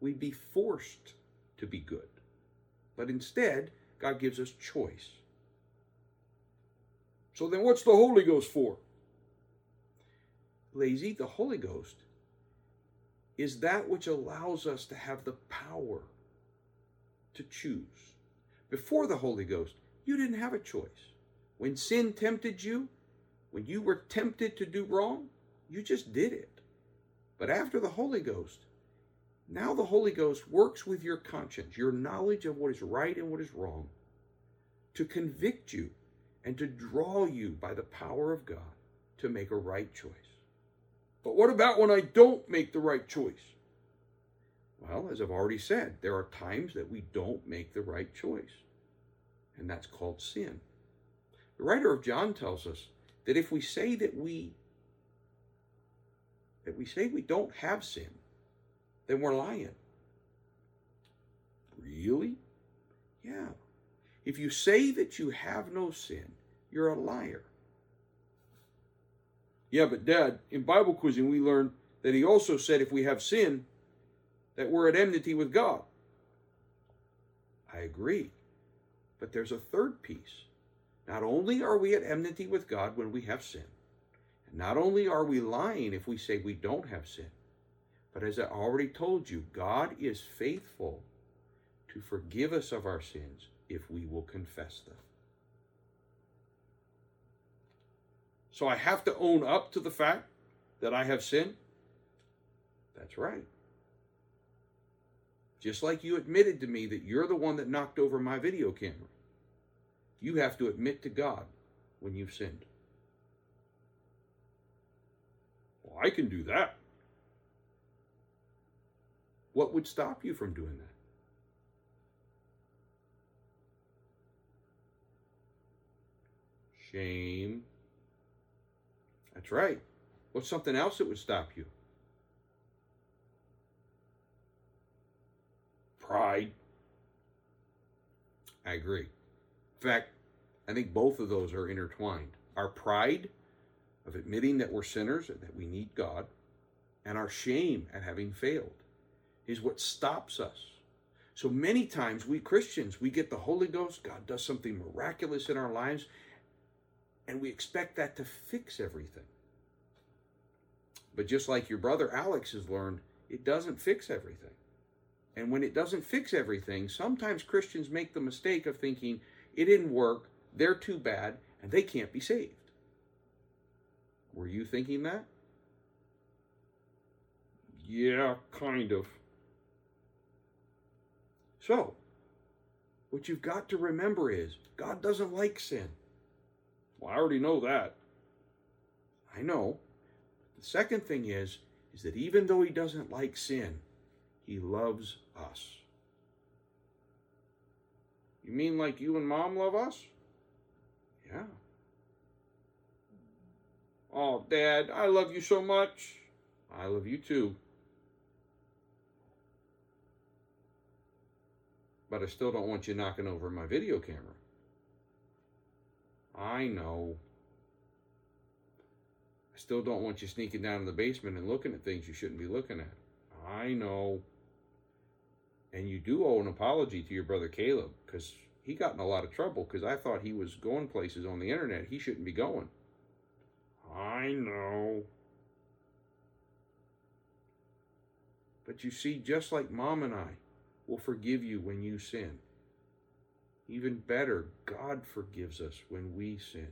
We'd 0.00 0.20
be 0.20 0.30
forced 0.30 1.14
to 1.58 1.66
be 1.66 1.78
good. 1.80 2.08
But 2.96 3.10
instead, 3.10 3.70
God 3.98 4.18
gives 4.18 4.38
us 4.38 4.50
choice. 4.50 5.10
So 7.34 7.48
then, 7.48 7.62
what's 7.62 7.82
the 7.82 7.90
Holy 7.90 8.22
Ghost 8.22 8.50
for? 8.50 8.78
Lazy, 10.72 11.12
the 11.12 11.26
Holy 11.26 11.58
Ghost 11.58 11.96
is 13.36 13.60
that 13.60 13.88
which 13.88 14.06
allows 14.06 14.66
us 14.66 14.86
to 14.86 14.94
have 14.94 15.24
the 15.24 15.36
power 15.50 16.00
to 17.34 17.42
choose. 17.42 18.14
Before 18.70 19.06
the 19.06 19.18
Holy 19.18 19.44
Ghost, 19.44 19.74
you 20.06 20.16
didn't 20.16 20.40
have 20.40 20.54
a 20.54 20.58
choice. 20.58 21.12
When 21.58 21.76
sin 21.76 22.12
tempted 22.12 22.62
you, 22.64 22.88
when 23.56 23.64
you 23.64 23.80
were 23.80 24.02
tempted 24.10 24.54
to 24.54 24.66
do 24.66 24.84
wrong, 24.84 25.28
you 25.70 25.80
just 25.80 26.12
did 26.12 26.34
it. 26.34 26.60
But 27.38 27.48
after 27.48 27.80
the 27.80 27.88
Holy 27.88 28.20
Ghost, 28.20 28.66
now 29.48 29.72
the 29.72 29.86
Holy 29.86 30.10
Ghost 30.10 30.46
works 30.50 30.86
with 30.86 31.02
your 31.02 31.16
conscience, 31.16 31.74
your 31.74 31.90
knowledge 31.90 32.44
of 32.44 32.58
what 32.58 32.72
is 32.72 32.82
right 32.82 33.16
and 33.16 33.30
what 33.30 33.40
is 33.40 33.54
wrong, 33.54 33.88
to 34.92 35.06
convict 35.06 35.72
you 35.72 35.88
and 36.44 36.58
to 36.58 36.66
draw 36.66 37.24
you 37.24 37.56
by 37.58 37.72
the 37.72 37.84
power 37.84 38.30
of 38.30 38.44
God 38.44 38.74
to 39.20 39.30
make 39.30 39.50
a 39.50 39.56
right 39.56 39.88
choice. 39.94 40.36
But 41.24 41.34
what 41.34 41.48
about 41.48 41.80
when 41.80 41.90
I 41.90 42.02
don't 42.02 42.46
make 42.50 42.74
the 42.74 42.78
right 42.78 43.08
choice? 43.08 43.54
Well, 44.80 45.08
as 45.10 45.22
I've 45.22 45.30
already 45.30 45.56
said, 45.56 45.96
there 46.02 46.14
are 46.14 46.28
times 46.30 46.74
that 46.74 46.92
we 46.92 47.04
don't 47.14 47.48
make 47.48 47.72
the 47.72 47.80
right 47.80 48.14
choice, 48.14 48.52
and 49.56 49.70
that's 49.70 49.86
called 49.86 50.20
sin. 50.20 50.60
The 51.56 51.64
writer 51.64 51.90
of 51.90 52.04
John 52.04 52.34
tells 52.34 52.66
us 52.66 52.88
that 53.26 53.36
if 53.36 53.52
we 53.52 53.60
say 53.60 53.94
that 53.96 54.16
we 54.16 54.54
that 56.64 56.76
we 56.76 56.84
say 56.84 57.06
we 57.06 57.22
don't 57.22 57.54
have 57.56 57.84
sin, 57.84 58.08
then 59.06 59.20
we're 59.20 59.36
lying. 59.36 59.70
Really? 61.80 62.34
Yeah. 63.22 63.48
If 64.24 64.38
you 64.38 64.50
say 64.50 64.90
that 64.90 65.20
you 65.20 65.30
have 65.30 65.72
no 65.72 65.92
sin, 65.92 66.32
you're 66.72 66.88
a 66.88 66.98
liar. 66.98 67.44
Yeah, 69.70 69.86
but 69.86 70.04
Dad, 70.04 70.40
in 70.50 70.62
Bible 70.62 70.94
quizzing, 70.94 71.30
we 71.30 71.38
learned 71.38 71.70
that 72.02 72.14
he 72.14 72.24
also 72.24 72.56
said 72.56 72.80
if 72.80 72.90
we 72.90 73.04
have 73.04 73.22
sin, 73.22 73.64
that 74.56 74.70
we're 74.70 74.88
at 74.88 74.96
enmity 74.96 75.34
with 75.34 75.52
God. 75.52 75.82
I 77.72 77.78
agree. 77.78 78.30
But 79.20 79.32
there's 79.32 79.52
a 79.52 79.58
third 79.58 80.02
piece. 80.02 80.46
Not 81.06 81.22
only 81.22 81.62
are 81.62 81.78
we 81.78 81.94
at 81.94 82.02
enmity 82.02 82.46
with 82.46 82.68
God 82.68 82.96
when 82.96 83.12
we 83.12 83.22
have 83.22 83.42
sin, 83.42 83.64
and 84.48 84.58
not 84.58 84.76
only 84.76 85.06
are 85.06 85.24
we 85.24 85.40
lying 85.40 85.92
if 85.92 86.06
we 86.06 86.16
say 86.16 86.38
we 86.38 86.54
don't 86.54 86.88
have 86.88 87.06
sin, 87.06 87.30
but 88.12 88.22
as 88.22 88.38
I 88.38 88.44
already 88.44 88.88
told 88.88 89.28
you, 89.30 89.44
God 89.52 89.94
is 90.00 90.20
faithful 90.20 91.02
to 91.92 92.00
forgive 92.00 92.52
us 92.52 92.72
of 92.72 92.86
our 92.86 93.00
sins 93.00 93.48
if 93.68 93.90
we 93.90 94.06
will 94.06 94.22
confess 94.22 94.80
them. 94.86 94.96
So 98.50 98.66
I 98.66 98.76
have 98.76 99.04
to 99.04 99.16
own 99.18 99.44
up 99.44 99.70
to 99.72 99.80
the 99.80 99.90
fact 99.90 100.28
that 100.80 100.94
I 100.94 101.04
have 101.04 101.22
sinned? 101.22 101.54
That's 102.96 103.18
right. 103.18 103.44
Just 105.60 105.82
like 105.82 106.04
you 106.04 106.16
admitted 106.16 106.60
to 106.60 106.66
me 106.66 106.86
that 106.86 107.02
you're 107.02 107.26
the 107.26 107.36
one 107.36 107.56
that 107.56 107.68
knocked 107.68 107.98
over 107.98 108.18
my 108.18 108.38
video 108.38 108.72
camera. 108.72 109.08
You 110.26 110.34
have 110.38 110.58
to 110.58 110.66
admit 110.66 111.02
to 111.04 111.08
God 111.08 111.44
when 112.00 112.16
you've 112.16 112.34
sinned. 112.34 112.64
Well, 115.84 116.04
I 116.04 116.10
can 116.10 116.28
do 116.28 116.42
that. 116.42 116.74
What 119.52 119.72
would 119.72 119.86
stop 119.86 120.24
you 120.24 120.34
from 120.34 120.52
doing 120.52 120.78
that? 120.78 120.94
Shame. 126.90 127.62
That's 129.32 129.52
right. 129.52 129.78
What's 130.32 130.48
something 130.48 130.74
else 130.74 130.98
that 130.98 131.06
would 131.06 131.18
stop 131.18 131.50
you? 131.54 131.66
Pride. 136.00 136.50
I 138.66 138.72
agree. 138.72 139.02
In 139.02 139.88
fact, 139.88 140.08
I 140.68 140.74
think 140.74 140.92
both 140.92 141.20
of 141.20 141.28
those 141.28 141.52
are 141.52 141.68
intertwined. 141.68 142.30
Our 142.56 142.68
pride 142.68 143.28
of 144.06 144.14
admitting 144.14 144.58
that 144.58 144.72
we're 144.72 144.82
sinners 144.82 145.28
and 145.28 145.40
that 145.40 145.56
we 145.56 145.66
need 145.66 145.94
God, 145.94 146.26
and 147.04 147.16
our 147.16 147.28
shame 147.28 147.86
at 147.92 148.02
having 148.02 148.32
failed 148.32 148.82
is 149.46 149.60
what 149.60 149.80
stops 149.80 150.40
us. 150.40 150.72
So 151.34 151.48
many 151.48 151.86
times, 151.86 152.26
we 152.26 152.40
Christians, 152.40 153.00
we 153.00 153.10
get 153.10 153.30
the 153.30 153.36
Holy 153.36 153.68
Ghost, 153.68 154.02
God 154.02 154.26
does 154.26 154.44
something 154.44 154.78
miraculous 154.78 155.48
in 155.48 155.56
our 155.56 155.70
lives, 155.70 156.06
and 157.28 157.40
we 157.40 157.48
expect 157.48 157.96
that 157.96 158.16
to 158.16 158.24
fix 158.24 158.80
everything. 158.80 159.24
But 161.14 161.28
just 161.28 161.48
like 161.48 161.68
your 161.68 161.78
brother 161.78 162.14
Alex 162.14 162.52
has 162.52 162.68
learned, 162.68 163.00
it 163.28 163.44
doesn't 163.44 163.80
fix 163.80 164.10
everything. 164.10 164.50
And 165.36 165.50
when 165.50 165.62
it 165.62 165.74
doesn't 165.74 166.04
fix 166.04 166.32
everything, 166.32 166.88
sometimes 166.88 167.42
Christians 167.42 167.90
make 167.90 168.14
the 168.14 168.20
mistake 168.20 168.66
of 168.66 168.78
thinking 168.78 169.20
it 169.54 169.66
didn't 169.66 169.92
work, 169.92 170.30
they're 170.56 170.74
too 170.74 170.98
bad, 170.98 171.36
and 171.62 171.70
they 171.70 171.82
can't 171.82 172.12
be 172.12 172.20
saved. 172.20 172.52
Were 174.32 174.46
you 174.46 174.64
thinking 174.64 175.02
that? 175.04 175.24
Yeah, 177.86 178.34
kind 178.50 178.90
of. 178.92 179.06
So, 181.60 181.94
what 183.10 183.28
you've 183.28 183.42
got 183.42 183.68
to 183.68 183.76
remember 183.76 184.30
is 184.30 184.56
God 184.76 185.02
doesn't 185.02 185.32
like 185.32 185.60
sin. 185.60 185.88
Well, 186.98 187.12
I 187.12 187.16
already 187.16 187.38
know 187.38 187.60
that. 187.60 187.94
I 189.36 189.42
know. 189.42 189.78
The 190.58 190.64
second 190.64 191.04
thing 191.04 191.26
is 191.28 191.58
is 191.94 192.02
that 192.02 192.16
even 192.16 192.46
though 192.46 192.62
he 192.62 192.70
doesn't 192.70 193.10
like 193.10 193.36
sin, 193.36 193.78
he 194.44 194.58
loves 194.58 195.16
us. 195.50 195.76
You 198.44 198.52
mean 198.52 198.76
like 198.76 199.00
you 199.00 199.16
and 199.16 199.26
mom 199.26 199.56
love 199.56 199.74
us? 199.74 200.04
Yeah. 201.32 201.42
Oh, 204.12 204.44
Dad, 204.48 204.90
I 204.92 205.06
love 205.06 205.34
you 205.34 205.40
so 205.40 205.60
much. 205.60 206.14
I 206.74 206.86
love 206.86 207.06
you 207.06 207.18
too. 207.18 207.54
But 212.08 212.22
I 212.22 212.26
still 212.26 212.52
don't 212.52 212.68
want 212.68 212.88
you 212.88 212.94
knocking 212.94 213.26
over 213.26 213.50
my 213.50 213.66
video 213.66 213.98
camera. 213.98 214.22
I 216.38 216.66
know. 216.68 217.16
I 219.54 219.58
still 219.58 219.82
don't 219.82 220.02
want 220.02 220.22
you 220.22 220.28
sneaking 220.28 220.62
down 220.62 220.80
in 220.80 220.86
the 220.86 220.92
basement 220.92 221.36
and 221.36 221.48
looking 221.48 221.74
at 221.74 221.84
things 221.84 222.06
you 222.06 222.14
shouldn't 222.14 222.38
be 222.38 222.46
looking 222.46 222.80
at. 222.80 222.94
I 223.46 223.74
know. 223.74 224.22
And 225.72 225.88
you 225.88 225.98
do 225.98 226.24
owe 226.24 226.40
an 226.40 226.46
apology 226.46 227.02
to 227.02 227.14
your 227.14 227.24
brother 227.24 227.48
Caleb 227.48 227.90
because 228.04 228.32
he 228.66 228.74
got 228.74 228.94
in 228.94 229.00
a 229.00 229.06
lot 229.06 229.24
of 229.24 229.30
trouble 229.30 229.64
because 229.64 229.84
I 229.84 229.96
thought 229.96 230.22
he 230.22 230.32
was 230.32 230.56
going 230.56 230.88
places 230.88 231.24
on 231.24 231.38
the 231.38 231.52
internet 231.52 231.86
he 231.88 232.00
shouldn't 232.00 232.24
be 232.24 232.32
going. 232.32 232.68
I 233.96 234.32
know. 234.32 235.04
But 238.66 238.82
you 238.82 238.90
see, 238.90 239.18
just 239.18 239.52
like 239.52 239.70
mom 239.70 240.02
and 240.02 240.12
I 240.12 240.30
will 240.88 240.98
forgive 240.98 241.44
you 241.44 241.60
when 241.60 241.84
you 241.84 242.00
sin. 242.00 242.38
Even 243.68 244.02
better, 244.06 244.48
God 244.64 245.02
forgives 245.06 245.60
us 245.60 245.80
when 245.88 246.16
we 246.16 246.36
sin. 246.36 246.68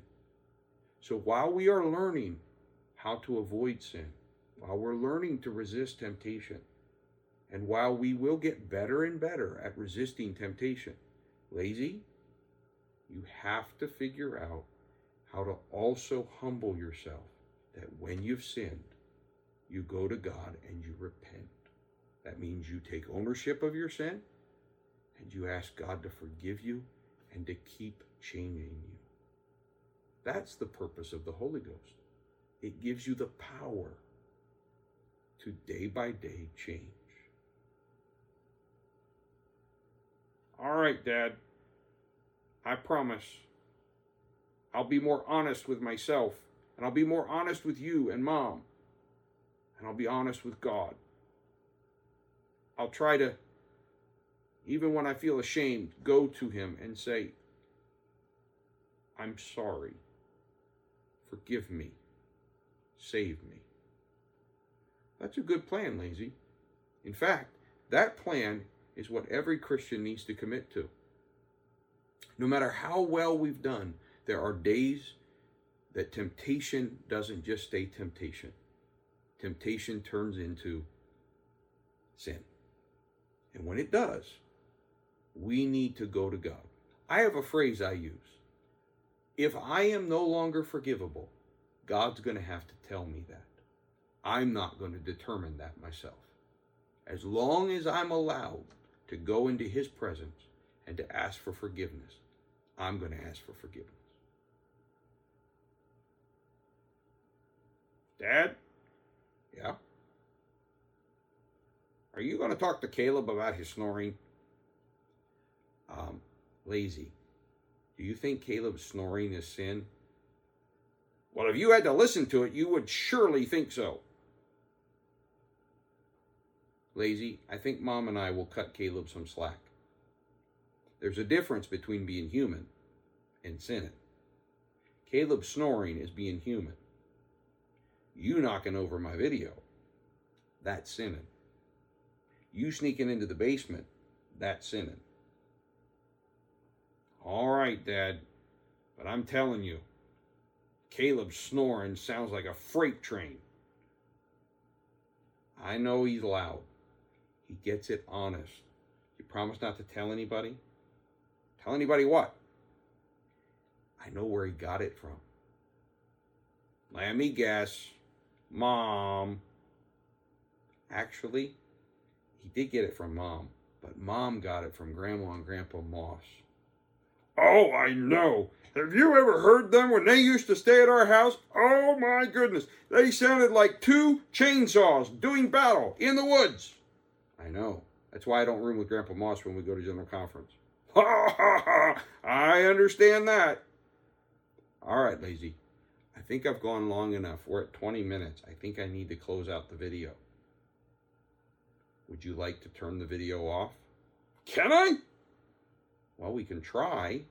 So 1.01 1.17
while 1.17 1.53
we 1.53 1.69
are 1.69 1.87
learning 1.87 2.39
how 2.97 3.17
to 3.27 3.39
avoid 3.39 3.83
sin, 3.83 4.13
while 4.59 4.77
we're 4.77 4.97
learning 4.97 5.41
to 5.41 5.51
resist 5.51 6.01
temptation, 6.01 6.61
and 7.53 7.69
while 7.69 7.97
we 7.97 8.15
will 8.15 8.37
get 8.37 8.69
better 8.69 9.05
and 9.05 9.21
better 9.21 9.61
at 9.65 9.79
resisting 9.79 10.35
temptation, 10.35 10.95
lazy, 11.55 12.01
you 13.09 13.23
have 13.43 13.77
to 13.79 13.87
figure 13.87 14.39
out 14.39 14.65
how 15.33 15.45
to 15.45 15.57
also 15.71 16.29
humble 16.41 16.77
yourself 16.77 17.31
that 17.75 17.89
when 17.99 18.23
you've 18.23 18.45
sinned, 18.45 18.85
you 19.69 19.83
go 19.83 20.07
to 20.09 20.17
God 20.17 20.57
and 20.69 20.83
you 20.83 20.95
repent. 20.99 21.49
That 22.25 22.41
means 22.41 22.69
you 22.69 22.81
take 22.81 23.05
ownership 23.11 23.63
of 23.63 23.75
your 23.75 23.89
sin 23.89 24.21
and 25.19 25.35
you 25.35 25.49
ask 25.49 25.75
God 25.77 26.03
to 26.03 26.11
forgive 26.11 26.61
you 26.61 26.83
and 27.33 27.47
to 27.47 27.55
keep 27.55 28.03
changing 28.21 28.77
you. 28.83 28.99
That's 30.25 30.55
the 30.55 30.67
purpose 30.67 31.13
of 31.13 31.25
the 31.25 31.33
Holy 31.33 31.61
Ghost. 31.61 32.01
It 32.63 32.83
gives 32.83 33.07
you 33.07 33.15
the 33.15 33.27
power 33.61 33.91
to 35.41 35.53
day 35.67 35.87
by 35.87 36.13
day 36.13 36.49
change. 36.57 36.81
All 40.59 40.77
right, 40.77 41.03
Dad. 41.05 41.35
I 42.65 42.77
promise. 42.77 43.25
I'll 44.73 44.85
be 44.85 45.01
more 45.01 45.25
honest 45.29 45.69
with 45.69 45.81
myself, 45.81 46.35
and 46.77 46.85
I'll 46.85 46.93
be 46.93 47.05
more 47.05 47.29
honest 47.29 47.65
with 47.65 47.79
you 47.79 48.11
and 48.11 48.25
Mom, 48.25 48.63
and 49.79 49.87
I'll 49.87 49.95
be 49.95 50.07
honest 50.07 50.45
with 50.45 50.61
God. 50.61 50.95
I'll 52.79 52.89
try 52.89 53.17
to, 53.19 53.35
even 54.67 54.95
when 54.95 55.07
I 55.07 55.15
feel 55.15 55.39
ashamed, 55.39 55.93
go 56.03 56.27
to 56.27 56.49
Him 56.49 56.77
and 56.83 56.99
say, 56.99 57.29
I'm 59.19 59.37
sorry. 59.39 59.95
Forgive 61.31 61.71
me. 61.71 61.91
Save 62.99 63.43
me. 63.49 63.61
That's 65.21 65.39
a 65.39 65.43
good 65.43 65.69
plan, 65.69 65.99
Lazy. 65.99 66.33
In 67.05 67.13
fact, 67.13 67.55
that 67.91 68.17
plan 68.17 68.63
is 68.97 69.11
what 69.11 69.29
every 69.29 69.59
Christian 69.59 70.03
needs 70.05 70.25
to 70.25 70.35
commit 70.35 70.73
to. 70.75 70.89
No 72.39 72.47
matter 72.47 72.71
how 72.71 73.01
well 73.01 73.37
we've 73.37 73.63
done, 73.63 73.95
there 74.27 74.41
are 74.41 74.53
days 74.53 75.13
that 75.95 76.13
temptation 76.13 76.99
doesn't 77.09 77.45
just 77.45 77.65
stay 77.65 77.87
temptation. 77.87 78.53
Temptation 79.41 80.01
turns 80.01 80.39
into 80.39 80.85
sin. 82.17 82.41
And 83.55 83.65
when 83.65 83.79
it 83.79 83.93
does, 83.93 84.25
we 85.35 85.67
need 85.67 85.97
to 85.97 86.07
go 86.07 86.31
to 86.31 86.37
God. 86.37 86.67
I 87.09 87.21
have 87.21 87.37
a 87.37 87.43
phrase 87.43 87.81
I 87.83 87.93
use. 87.93 88.13
If 89.37 89.55
I 89.57 89.83
am 89.83 90.09
no 90.09 90.25
longer 90.25 90.63
forgivable, 90.65 91.29
God's 91.87 92.21
going 92.21 92.37
to 92.37 92.43
have 92.43 92.67
to 92.67 92.89
tell 92.89 93.05
me 93.05 93.25
that. 93.29 93.43
I'm 94.25 94.53
not 94.53 94.79
going 94.79 94.93
to 94.93 94.99
determine 94.99 95.59
that 95.59 95.81
myself. 95.81 96.15
As 97.07 97.25
long 97.25 97.71
as 97.71 97.87
I'm 97.87 98.11
allowed 98.11 98.65
to 99.09 99.17
go 99.17 99.49
into 99.49 99.65
his 99.65 99.89
presence 99.89 100.45
and 100.87 100.97
to 100.97 101.17
ask 101.17 101.39
for 101.41 101.53
forgiveness, 101.53 102.15
I'm 102.79 102.99
going 102.99 103.13
to 103.13 103.27
ask 103.29 103.45
for 103.45 103.53
forgiveness. 103.53 103.91
Dad? 108.21 108.57
Yeah? 109.57 109.75
Are 112.15 112.23
you 112.23 112.39
going 112.39 112.51
to 112.51 112.57
talk 112.57 112.81
to 112.81 112.89
Caleb 112.89 113.29
about 113.29 113.57
his 113.57 113.69
snoring? 113.69 114.15
Um, 115.91 116.21
lazy. 116.65 117.13
Do 117.97 118.05
you 118.05 118.15
think 118.15 118.41
Caleb's 118.41 118.85
snoring 118.85 119.33
is 119.33 119.47
sin? 119.47 119.87
Well, 121.33 121.49
if 121.49 121.57
you 121.57 121.73
had 121.73 121.85
to 121.85 121.93
listen 121.93 122.27
to 122.27 122.45
it, 122.45 122.53
you 122.53 122.69
would 122.69 122.89
surely 122.89 123.45
think 123.45 123.73
so. 123.73 124.01
Lazy, 126.95 127.41
I 127.51 127.57
think 127.57 127.81
mom 127.81 128.09
and 128.09 128.19
I 128.19 128.31
will 128.31 128.47
cut 128.47 128.75
Caleb 128.75 129.09
some 129.09 129.27
slack. 129.27 129.59
There's 131.01 131.19
a 131.19 131.25
difference 131.25 131.67
between 131.67 132.07
being 132.07 132.31
human 132.31 132.67
and 133.43 133.61
sinning. 133.61 133.91
Caleb 135.11 135.45
snoring 135.45 136.01
is 136.01 136.11
being 136.11 136.41
human. 136.41 136.75
You 138.15 138.41
knocking 138.41 138.77
over 138.77 138.99
my 138.99 139.17
video, 139.17 139.53
that's 140.63 140.91
sinning. 140.91 141.27
You 142.53 142.71
sneaking 142.71 143.11
into 143.11 143.27
the 143.27 143.35
basement, 143.35 143.87
that's 144.39 144.69
sinning. 144.69 145.01
All 147.25 147.49
right, 147.49 147.85
Dad, 147.85 148.21
but 148.97 149.09
I'm 149.09 149.25
telling 149.25 149.65
you, 149.65 149.79
Caleb 150.91 151.33
snoring 151.33 151.97
sounds 151.97 152.31
like 152.31 152.45
a 152.45 152.55
freight 152.55 153.03
train. 153.03 153.39
I 155.61 155.79
know 155.79 156.05
he's 156.05 156.23
loud. 156.23 156.61
He 157.49 157.57
gets 157.65 157.91
it 157.91 158.05
honest. 158.09 158.53
You 159.19 159.25
promise 159.25 159.61
not 159.61 159.77
to 159.79 159.83
tell 159.83 160.13
anybody? 160.13 160.57
Tell 161.63 161.75
anybody 161.75 162.05
what? 162.05 162.35
I 164.05 164.11
know 164.11 164.25
where 164.25 164.47
he 164.47 164.53
got 164.53 164.83
it 164.83 164.97
from. 164.99 165.17
Let 166.93 167.17
me 167.17 167.31
guess. 167.31 167.89
Mom. 168.51 169.41
Actually, 170.91 171.55
he 172.43 172.49
did 172.55 172.71
get 172.71 172.85
it 172.85 172.97
from 172.97 173.15
mom, 173.15 173.49
but 173.83 173.99
mom 173.99 174.41
got 174.41 174.63
it 174.63 174.75
from 174.75 174.93
grandma 174.93 175.33
and 175.33 175.45
grandpa 175.45 175.81
Moss. 175.81 176.23
Oh, 177.37 177.73
I 177.73 177.93
know. 177.95 178.51
Have 178.77 178.95
you 178.95 179.17
ever 179.17 179.41
heard 179.41 179.73
them 179.73 179.91
when 179.91 180.05
they 180.05 180.21
used 180.21 180.47
to 180.49 180.57
stay 180.57 180.83
at 180.83 180.89
our 180.89 181.07
house? 181.07 181.39
Oh 181.55 181.99
my 181.99 182.27
goodness. 182.27 182.67
They 182.91 183.11
sounded 183.11 183.51
like 183.51 183.81
two 183.81 184.21
chainsaws 184.33 185.21
doing 185.21 185.49
battle 185.49 185.97
in 185.99 186.17
the 186.17 186.25
woods. 186.25 186.75
I 187.45 187.49
know. 187.49 187.83
That's 188.13 188.27
why 188.27 188.43
I 188.43 188.45
don't 188.45 188.61
room 188.61 188.79
with 188.79 188.89
Grandpa 188.89 189.15
Moss 189.15 189.45
when 189.45 189.55
we 189.55 189.63
go 189.63 189.75
to 189.75 189.83
general 189.83 190.07
conference. 190.07 190.53
I 190.97 192.63
understand 192.69 193.29
that. 193.29 193.65
All 194.83 195.03
right, 195.03 195.21
Lazy. 195.21 195.57
I 196.17 196.21
think 196.21 196.47
I've 196.47 196.61
gone 196.61 196.89
long 196.89 197.15
enough. 197.15 197.41
We're 197.47 197.65
at 197.65 197.73
20 197.73 198.03
minutes. 198.03 198.43
I 198.49 198.55
think 198.55 198.79
I 198.79 198.87
need 198.87 199.09
to 199.09 199.17
close 199.17 199.49
out 199.49 199.69
the 199.69 199.77
video. 199.77 200.13
Would 202.09 202.25
you 202.25 202.35
like 202.35 202.61
to 202.63 202.69
turn 202.69 202.99
the 202.99 203.07
video 203.07 203.47
off? 203.47 203.73
Can 204.47 204.73
I? 204.73 204.93
Well, 206.17 206.33
we 206.33 206.45
can 206.45 206.61
try. 206.61 207.23